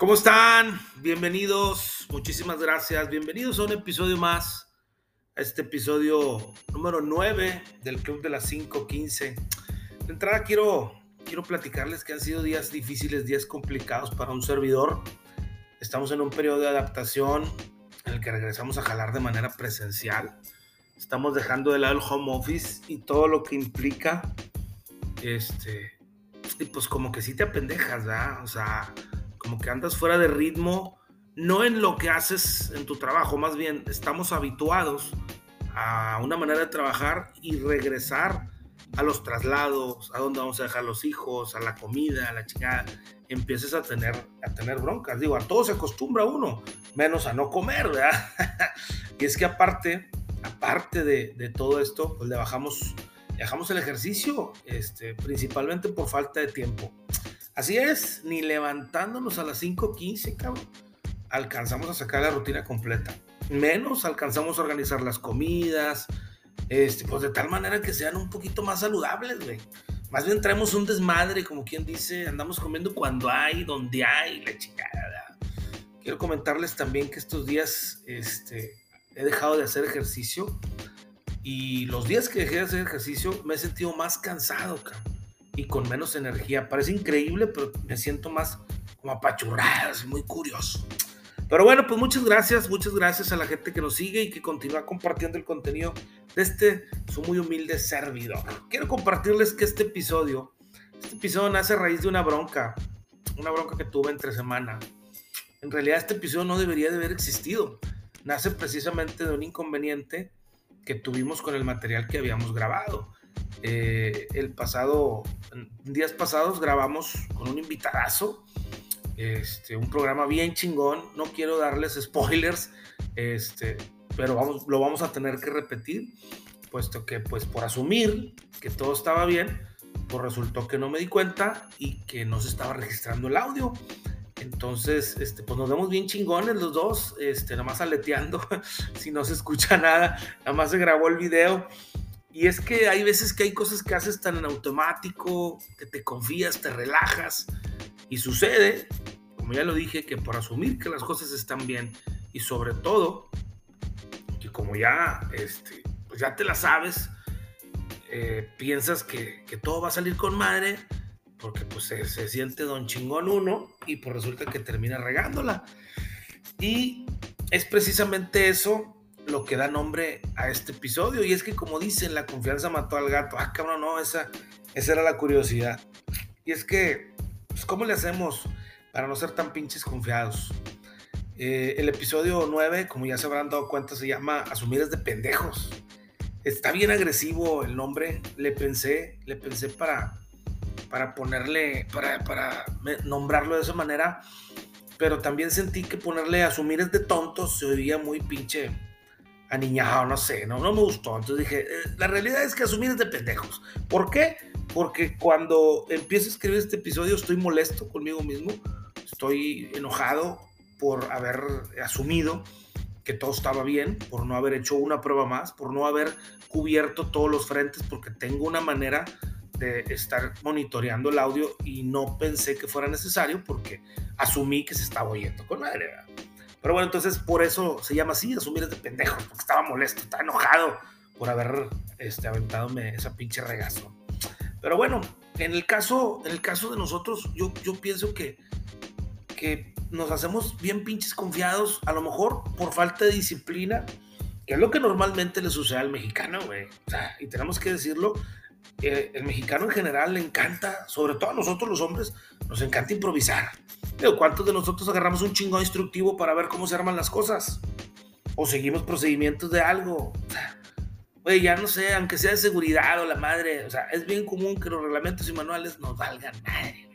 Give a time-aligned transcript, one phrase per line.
[0.00, 0.80] ¿Cómo están?
[0.96, 3.10] Bienvenidos, muchísimas gracias.
[3.10, 4.66] Bienvenidos a un episodio más,
[5.36, 9.34] a este episodio número 9 del Club de las 515.
[10.06, 10.94] De entrada quiero,
[11.26, 15.02] quiero platicarles que han sido días difíciles, días complicados para un servidor.
[15.82, 17.44] Estamos en un periodo de adaptación
[18.06, 20.40] en el que regresamos a jalar de manera presencial.
[20.96, 24.34] Estamos dejando de lado el home office y todo lo que implica.
[25.22, 25.98] Este,
[26.58, 28.42] y pues como que sí te apendejas, ¿verdad?
[28.42, 28.94] O sea,
[29.50, 31.00] como que andas fuera de ritmo,
[31.34, 35.10] no en lo que haces en tu trabajo, más bien estamos habituados
[35.74, 38.48] a una manera de trabajar y regresar
[38.96, 42.46] a los traslados, a dónde vamos a dejar los hijos, a la comida, a la
[42.46, 42.84] chingada,
[43.28, 44.14] empieces a tener,
[44.46, 45.18] a tener broncas.
[45.18, 46.62] Digo, a todo se acostumbra uno,
[46.94, 48.28] menos a no comer, ¿verdad?
[49.18, 50.10] y es que aparte,
[50.44, 52.94] aparte de, todo esto, pues le bajamos,
[53.36, 56.92] bajamos el ejercicio, este, principalmente por falta de tiempo.
[57.54, 60.64] Así es, ni levantándonos a las 5.15, cabrón,
[61.28, 63.14] alcanzamos a sacar la rutina completa.
[63.50, 66.06] Menos alcanzamos a organizar las comidas,
[66.68, 69.58] este, pues de tal manera que sean un poquito más saludables, güey.
[70.10, 74.56] Más bien traemos un desmadre, como quien dice, andamos comiendo cuando hay, donde hay, la
[74.56, 75.36] chingada.
[76.02, 78.74] Quiero comentarles también que estos días este,
[79.14, 80.58] he dejado de hacer ejercicio
[81.42, 85.19] y los días que dejé de hacer ejercicio me he sentido más cansado, cabrón
[85.56, 86.68] y con menos energía.
[86.68, 88.58] Parece increíble, pero me siento más
[89.00, 90.86] como apachurrado, es muy curioso.
[91.48, 94.40] Pero bueno, pues muchas gracias, muchas gracias a la gente que nos sigue y que
[94.40, 95.92] continúa compartiendo el contenido
[96.36, 98.44] de este su muy humilde servidor.
[98.68, 100.54] Quiero compartirles que este episodio,
[101.02, 102.76] este episodio nace a raíz de una bronca,
[103.36, 104.78] una bronca que tuve entre semana.
[105.60, 107.80] En realidad este episodio no debería de haber existido.
[108.22, 110.32] Nace precisamente de un inconveniente
[110.84, 113.12] que tuvimos con el material que habíamos grabado.
[113.62, 115.22] Eh, el pasado,
[115.84, 118.44] días pasados grabamos con un invitadazo,
[119.16, 121.00] este, un programa bien chingón.
[121.16, 122.70] No quiero darles spoilers,
[123.16, 123.76] este,
[124.16, 126.14] pero vamos, lo vamos a tener que repetir,
[126.70, 129.60] puesto que pues por asumir que todo estaba bien,
[130.08, 133.72] pues resultó que no me di cuenta y que no se estaba registrando el audio.
[134.40, 138.40] Entonces, este, pues nos vemos bien chingones los dos, este, nada más aleteando,
[138.94, 141.68] si no se escucha nada, nada más se grabó el video
[142.32, 146.04] y es que hay veces que hay cosas que haces tan en automático, que te
[146.04, 147.46] confías, te relajas.
[148.08, 148.86] Y sucede,
[149.36, 151.92] como ya lo dije, que por asumir que las cosas están bien
[152.32, 153.30] y sobre todo,
[154.40, 157.10] que como ya, este, pues ya te la sabes,
[158.10, 160.78] eh, piensas que, todo va a salir con madre,
[161.38, 165.64] porque pues se, se, siente don chingón uno y pues resulta que termina regándola.
[166.60, 167.06] Y
[167.50, 168.99] es precisamente eso
[169.30, 171.24] lo que da nombre a este episodio.
[171.24, 173.36] Y es que, como dicen, la confianza mató al gato.
[173.38, 174.30] Ah, cabrón, no, esa,
[174.74, 175.80] esa era la curiosidad.
[176.44, 177.12] Y es que,
[177.48, 178.42] pues, ¿cómo le hacemos
[178.92, 180.52] para no ser tan pinches confiados?
[181.36, 184.98] Eh, el episodio 9, como ya se habrán dado cuenta, se llama Asumir es de
[184.98, 185.70] pendejos.
[186.44, 188.20] Está bien agresivo el nombre.
[188.36, 190.20] Le pensé, le pensé para,
[190.90, 192.64] para ponerle, para, para
[193.04, 194.22] nombrarlo de esa manera.
[194.98, 198.70] Pero también sentí que ponerle asumir es de tontos se oía muy pinche
[199.50, 201.16] aniñado, no sé, no, no me gustó.
[201.16, 203.60] Entonces dije, eh, la realidad es que asumir es de pendejos.
[203.88, 204.36] ¿Por qué?
[204.72, 208.52] Porque cuando empiezo a escribir este episodio estoy molesto conmigo mismo,
[209.04, 210.40] estoy enojado
[210.78, 211.42] por haber
[211.82, 212.44] asumido
[213.04, 216.14] que todo estaba bien, por no haber hecho una prueba más, por no haber
[216.48, 219.04] cubierto todos los frentes, porque tengo una manera
[219.58, 223.82] de estar monitoreando el audio y no pensé que fuera necesario porque
[224.16, 225.86] asumí que se estaba oyendo con madre.
[225.88, 226.29] ¿verdad?
[226.62, 230.22] Pero bueno, entonces por eso se llama así, asumir de pendejo, porque estaba molesto, estaba
[230.22, 230.78] enojado
[231.18, 233.94] por haber este, aventadome esa pinche regazo.
[234.60, 235.00] Pero bueno,
[235.38, 238.38] en el caso, en el caso de nosotros, yo, yo pienso que,
[239.36, 243.86] que nos hacemos bien pinches confiados, a lo mejor por falta de disciplina,
[244.46, 246.64] que es lo que normalmente le sucede al mexicano, güey.
[246.86, 248.14] O sea, y tenemos que decirlo,
[248.82, 252.14] eh, el mexicano en general le encanta, sobre todo a nosotros los hombres,
[252.48, 253.50] nos encanta improvisar.
[254.16, 257.60] ¿cuántos de nosotros agarramos un chingo instructivo para ver cómo se arman las cosas?
[258.34, 260.12] O seguimos procedimientos de algo.
[261.22, 264.24] Oye, ya no sé, aunque sea de seguridad o la madre, o sea, es bien
[264.24, 266.89] común que los reglamentos y manuales nos valgan madre.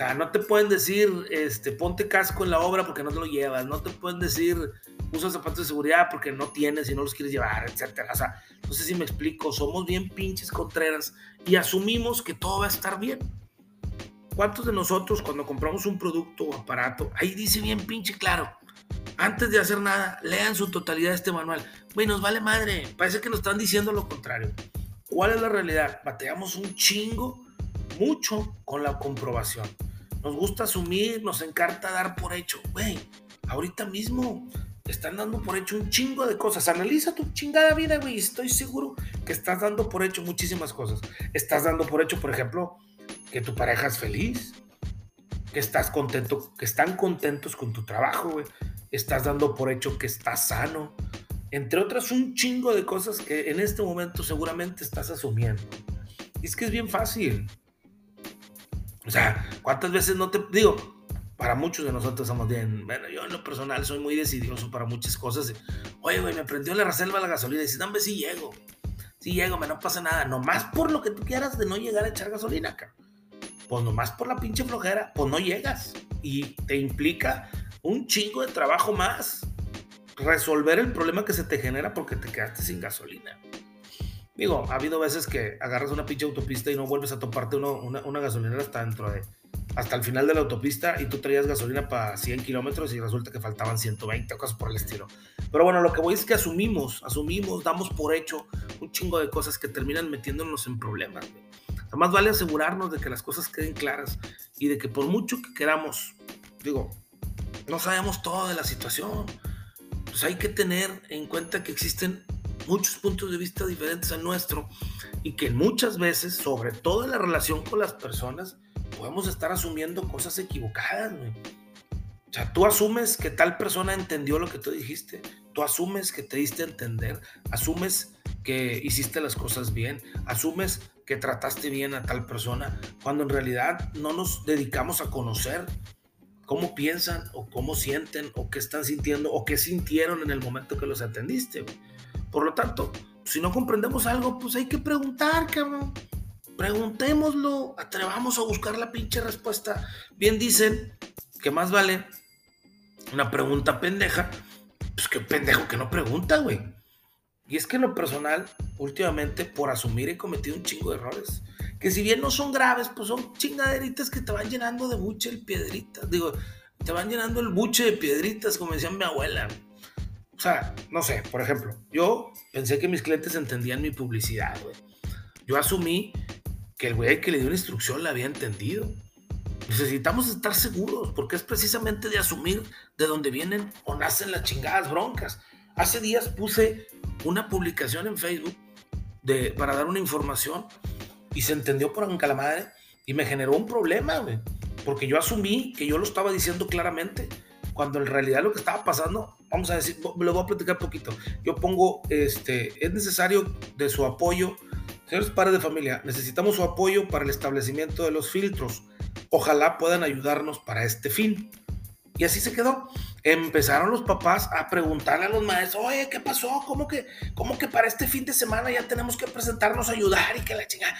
[0.00, 3.26] Sea, no te pueden decir, este, ponte casco en la obra porque no te lo
[3.26, 4.56] llevas, no te pueden decir,
[5.12, 8.10] usa zapatos de seguridad porque no tienes y no los quieres llevar, etcétera.
[8.10, 11.12] O sea, no sé si me explico, somos bien pinches contreras
[11.44, 13.18] y asumimos que todo va a estar bien.
[14.34, 18.50] ¿Cuántos de nosotros cuando compramos un producto o aparato, ahí dice bien pinche claro,
[19.18, 21.62] antes de hacer nada, lean su totalidad este manual?
[21.92, 24.50] Güey, nos vale madre, parece que nos están diciendo lo contrario.
[25.10, 26.00] ¿Cuál es la realidad?
[26.06, 27.44] Bateamos un chingo,
[27.98, 29.68] mucho con la comprobación.
[30.22, 32.60] Nos gusta asumir, nos encanta dar por hecho.
[32.72, 32.98] Güey,
[33.48, 34.48] ahorita mismo
[34.86, 36.68] están dando por hecho un chingo de cosas.
[36.68, 38.18] Analiza tu chingada vida, güey.
[38.18, 38.94] Estoy seguro
[39.24, 41.00] que estás dando por hecho muchísimas cosas.
[41.32, 42.76] Estás dando por hecho, por ejemplo,
[43.30, 44.54] que tu pareja es feliz,
[45.52, 48.46] que estás contento, que están contentos con tu trabajo, güey.
[48.90, 50.94] Estás dando por hecho que estás sano.
[51.52, 55.62] Entre otras, un chingo de cosas que en este momento seguramente estás asumiendo.
[56.42, 57.46] Y es que es bien fácil.
[59.10, 60.76] O sea, ¿cuántas veces no te digo?
[61.36, 62.86] Para muchos de nosotros somos bien.
[62.86, 65.52] Bueno, yo en lo personal soy muy decidioso para muchas cosas.
[66.00, 67.60] Oye, güey, me prendió la reserva la gasolina.
[67.60, 68.54] Y dices, dame si llego.
[69.18, 70.26] Si llego, me no pasa nada.
[70.26, 72.94] Nomás por lo que tú quieras de no llegar a echar gasolina acá.
[73.68, 75.92] Pues nomás por la pinche flojera, pues no llegas.
[76.22, 77.50] Y te implica
[77.82, 79.44] un chingo de trabajo más.
[80.18, 83.36] Resolver el problema que se te genera porque te quedaste sin gasolina.
[84.40, 88.00] Digo, ha habido veces que agarras una pinche autopista y no vuelves a toparte una,
[88.00, 89.20] una gasolinera hasta dentro de,
[89.76, 93.30] hasta el final de la autopista y tú traías gasolina para 100 kilómetros y resulta
[93.30, 95.08] que faltaban 120 o cosas por el estilo.
[95.52, 98.46] Pero bueno, lo que voy es que asumimos, asumimos, damos por hecho
[98.80, 101.26] un chingo de cosas que terminan metiéndonos en problemas.
[101.88, 104.18] Además vale asegurarnos de que las cosas queden claras
[104.56, 106.14] y de que por mucho que queramos,
[106.64, 106.88] digo,
[107.68, 109.26] no sabemos todo de la situación,
[110.06, 112.24] pues hay que tener en cuenta que existen
[112.70, 114.68] muchos puntos de vista diferentes al nuestro
[115.24, 118.58] y que muchas veces, sobre todo en la relación con las personas,
[118.96, 121.12] podemos estar asumiendo cosas equivocadas.
[122.28, 125.20] O sea, tú asumes que tal persona entendió lo que tú dijiste,
[125.52, 127.20] tú asumes que te diste a entender,
[127.50, 128.14] asumes
[128.44, 133.92] que hiciste las cosas bien, asumes que trataste bien a tal persona, cuando en realidad
[133.94, 135.66] no nos dedicamos a conocer
[136.46, 140.78] cómo piensan o cómo sienten o qué están sintiendo o qué sintieron en el momento
[140.78, 141.64] que los atendiste.
[142.30, 142.92] Por lo tanto,
[143.24, 145.92] si no comprendemos algo, pues hay que preguntar, cabrón.
[146.56, 149.88] Preguntémoslo, atrevamos a buscar la pinche respuesta.
[150.16, 150.96] Bien dicen
[151.42, 152.06] que más vale
[153.12, 154.30] una pregunta pendeja,
[154.94, 156.60] pues que pendejo que no pregunta, güey.
[157.48, 158.48] Y es que en lo personal,
[158.78, 161.42] últimamente, por asumir he cometido un chingo de errores.
[161.80, 165.30] Que si bien no son graves, pues son chingaderitas que te van llenando de buche
[165.30, 166.08] el piedritas.
[166.08, 166.32] Digo,
[166.84, 169.48] te van llenando el buche de piedritas, como decía mi abuela.
[170.40, 174.74] O sea, no sé, por ejemplo, yo pensé que mis clientes entendían mi publicidad, güey.
[175.46, 176.14] Yo asumí
[176.78, 178.90] que el güey que le dio una instrucción la había entendido.
[179.68, 182.62] Necesitamos estar seguros, porque es precisamente de asumir
[182.96, 185.42] de dónde vienen o nacen las chingadas broncas.
[185.76, 186.86] Hace días puse
[187.26, 188.56] una publicación en Facebook
[189.22, 190.64] de, para dar una información
[191.34, 192.68] y se entendió por la madre
[193.04, 194.38] y me generó un problema, güey.
[194.86, 197.28] Porque yo asumí que yo lo estaba diciendo claramente
[197.80, 201.16] cuando en realidad lo que estaba pasando, vamos a decir, lo voy a platicar poquito.
[201.42, 204.54] Yo pongo, este, es necesario de su apoyo,
[205.06, 208.82] señores padres de familia, necesitamos su apoyo para el establecimiento de los filtros.
[209.30, 211.50] Ojalá puedan ayudarnos para este fin.
[212.18, 212.90] Y así se quedó.
[213.22, 216.62] Empezaron los papás a preguntarle a los maestros, oye, ¿qué pasó?
[216.66, 220.36] ¿Cómo que, cómo que para este fin de semana ya tenemos que presentarnos a ayudar
[220.36, 220.94] y que la chingada?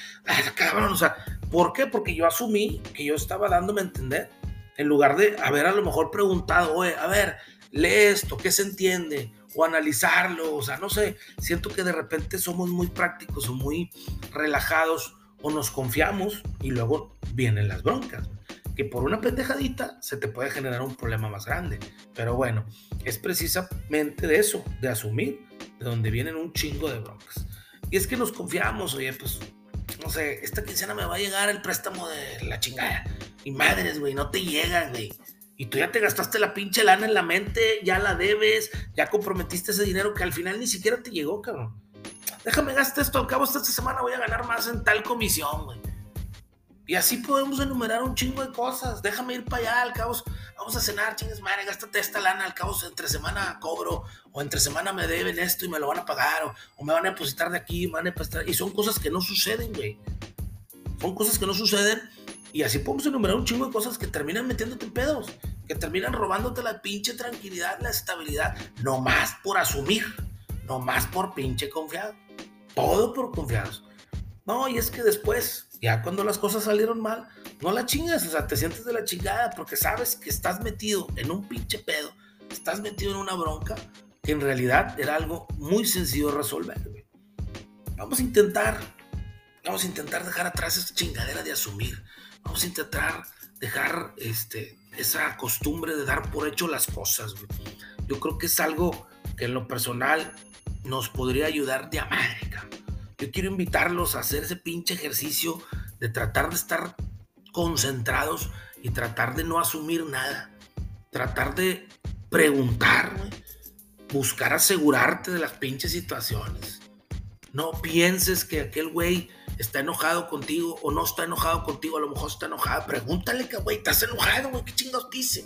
[0.54, 1.14] cabrón, o sea,
[1.50, 1.86] ¿por qué?
[1.86, 4.39] Porque yo asumí que yo estaba dándome a entender
[4.80, 7.36] en lugar de haber a lo mejor preguntado, oye, a ver,
[7.70, 9.30] lee esto, ¿qué se entiende?
[9.54, 13.90] O analizarlo, o sea, no sé, siento que de repente somos muy prácticos o muy
[14.32, 18.26] relajados o nos confiamos y luego vienen las broncas.
[18.74, 21.78] Que por una pendejadita se te puede generar un problema más grande.
[22.14, 22.64] Pero bueno,
[23.04, 25.46] es precisamente de eso, de asumir
[25.78, 27.46] de donde vienen un chingo de broncas.
[27.90, 29.40] Y es que nos confiamos, oye, pues,
[30.02, 33.04] no sé, esta quincena me va a llegar el préstamo de la chingada
[33.44, 35.12] y madres, güey, no te llegan, güey.
[35.56, 39.08] Y tú ya te gastaste la pinche lana en la mente, ya la debes, ya
[39.08, 41.78] comprometiste ese dinero que al final ni siquiera te llegó, cabrón.
[42.44, 45.78] Déjame gastar esto, al cabo esta semana voy a ganar más en tal comisión, güey.
[46.86, 49.00] Y así podemos enumerar un chingo de cosas.
[49.00, 50.16] Déjame ir para allá, al cabo
[50.56, 54.58] vamos a cenar, chingues madre, gástate esta lana, al cabo entre semana cobro, o entre
[54.58, 57.10] semana me deben esto y me lo van a pagar, o, o me van a
[57.10, 58.48] depositar de aquí, me van a depositar.
[58.48, 59.98] Y son cosas que no suceden, güey.
[61.00, 62.00] Son cosas que no suceden
[62.52, 65.26] y así podemos enumerar un chingo de cosas que terminan metiéndote en pedos,
[65.66, 70.04] que terminan robándote la pinche tranquilidad, la estabilidad, no más por asumir,
[70.66, 72.14] no más por pinche confiado.
[72.74, 73.84] Todo por confiados.
[74.46, 77.28] No, y es que después, ya cuando las cosas salieron mal,
[77.60, 81.06] no la chingas, o sea, te sientes de la chingada porque sabes que estás metido
[81.16, 82.12] en un pinche pedo,
[82.50, 83.76] estás metido en una bronca
[84.22, 86.78] que en realidad era algo muy sencillo de resolver.
[87.96, 88.80] Vamos a intentar,
[89.64, 92.02] vamos a intentar dejar atrás esta chingadera de asumir
[92.44, 93.24] Vamos a intentar
[93.58, 97.34] dejar este, esa costumbre de dar por hecho las cosas.
[98.06, 99.06] Yo creo que es algo
[99.36, 100.32] que en lo personal
[100.84, 102.50] nos podría ayudar de a madre.
[103.18, 105.60] Yo quiero invitarlos a hacer ese pinche ejercicio
[105.98, 106.96] de tratar de estar
[107.52, 108.50] concentrados
[108.82, 110.50] y tratar de no asumir nada.
[111.10, 111.86] Tratar de
[112.30, 113.14] preguntar,
[114.10, 116.80] buscar asegurarte de las pinches situaciones.
[117.52, 119.28] No pienses que aquel güey
[119.60, 122.86] está enojado contigo o no está enojado contigo, a lo mejor está enojado.
[122.86, 125.44] Pregúntale que, güey, estás enojado, güey, ¿qué chingados dice?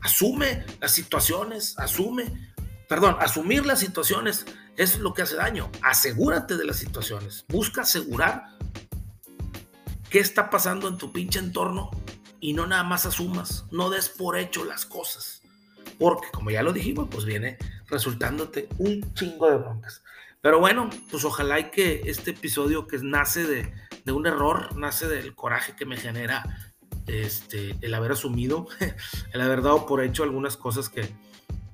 [0.00, 2.52] Asume las situaciones, asume.
[2.88, 4.44] Perdón, asumir las situaciones
[4.76, 5.70] es lo que hace daño.
[5.82, 7.44] Asegúrate de las situaciones.
[7.48, 8.44] Busca asegurar
[10.10, 11.90] qué está pasando en tu pinche entorno
[12.40, 15.42] y no nada más asumas, no des por hecho las cosas.
[15.98, 17.56] Porque, como ya lo dijimos, pues viene
[17.86, 20.02] resultándote un chingo de broncas.
[20.44, 23.72] Pero bueno, pues ojalá y que este episodio que nace de,
[24.04, 26.74] de un error, nace del coraje que me genera
[27.06, 28.66] este, el haber asumido,
[29.32, 31.08] el haber dado por hecho algunas cosas que,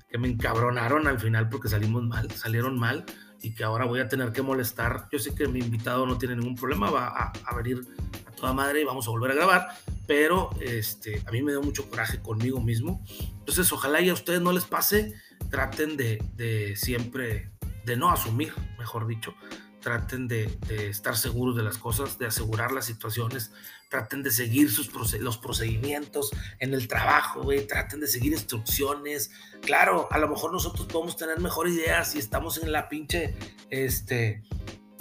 [0.08, 3.06] que me encabronaron al final porque salimos mal, salieron mal
[3.42, 5.08] y que ahora voy a tener que molestar.
[5.10, 7.80] Yo sé que mi invitado no tiene ningún problema, va a, a venir
[8.24, 9.66] a toda madre y vamos a volver a grabar,
[10.06, 13.04] pero este, a mí me da mucho coraje conmigo mismo.
[13.40, 15.12] Entonces, ojalá y a ustedes no les pase,
[15.50, 17.50] traten de, de siempre,
[17.84, 19.34] de no asumir, mejor dicho,
[19.80, 23.52] traten de, estar seguros de las cosas, de asegurar las situaciones,
[23.88, 29.30] traten de seguir sus los procedimientos en el trabajo, güey, traten de seguir instrucciones.
[29.62, 33.36] Claro, a lo mejor nosotros podemos tener mejores ideas si estamos en la pinche
[33.70, 34.42] este,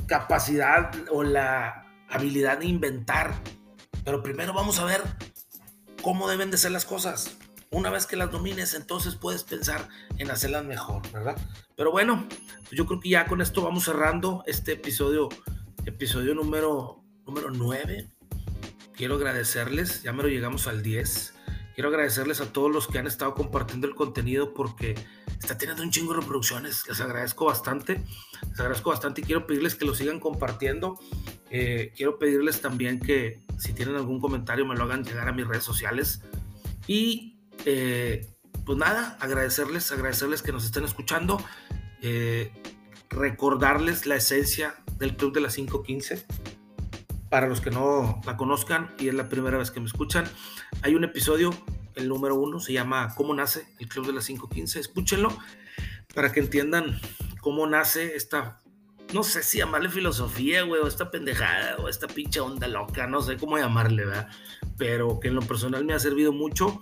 [0.08, 3.36] capacidad o la habilidad de inventar,
[4.04, 5.02] pero primero vamos a ver
[6.02, 7.39] cómo deben de ser las cosas.
[7.72, 11.38] Una vez que las domines, entonces puedes pensar en hacerlas mejor, ¿verdad?
[11.76, 12.28] Pero bueno,
[12.72, 15.30] yo creo que ya con esto vamos cerrando este episodio,
[15.86, 18.10] episodio número, número 9.
[18.94, 21.36] Quiero agradecerles, ya me lo llegamos al 10.
[21.76, 24.96] Quiero agradecerles a todos los que han estado compartiendo el contenido porque
[25.40, 26.86] está teniendo un chingo de reproducciones.
[26.88, 28.04] Les agradezco bastante.
[28.50, 31.00] Les agradezco bastante y quiero pedirles que lo sigan compartiendo.
[31.52, 35.48] Eh, quiero pedirles también que si tienen algún comentario me lo hagan llegar a mis
[35.48, 36.22] redes sociales.
[36.88, 38.28] Y eh,
[38.66, 41.44] pues nada, agradecerles, agradecerles que nos estén escuchando,
[42.02, 42.52] eh,
[43.10, 46.26] recordarles la esencia del Club de las 515.
[47.30, 50.26] Para los que no la conozcan y es la primera vez que me escuchan,
[50.82, 51.52] hay un episodio,
[51.96, 54.80] el número uno, se llama ¿Cómo nace el Club de las 515?
[54.80, 55.38] Escúchenlo
[56.14, 57.00] para que entiendan
[57.42, 58.62] cómo nace esta,
[59.14, 63.22] no sé si llamarle filosofía, güey, o esta pendejada, o esta pinche onda loca, no
[63.22, 64.30] sé cómo llamarle, ¿verdad?
[64.78, 66.82] Pero que en lo personal me ha servido mucho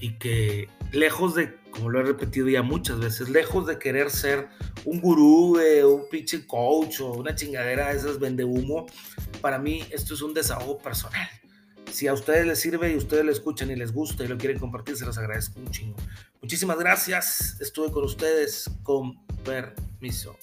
[0.00, 4.48] y que lejos de, como lo he repetido ya muchas veces, lejos de querer ser
[4.84, 8.86] un gurú, un pinche coach o una chingadera de esas vende humo,
[9.40, 11.28] para mí esto es un desahogo personal.
[11.90, 14.58] Si a ustedes les sirve y ustedes lo escuchan y les gusta y lo quieren
[14.58, 15.96] compartir, se los agradezco un chingo.
[16.42, 17.60] Muchísimas gracias.
[17.60, 20.36] Estuve con ustedes con permiso.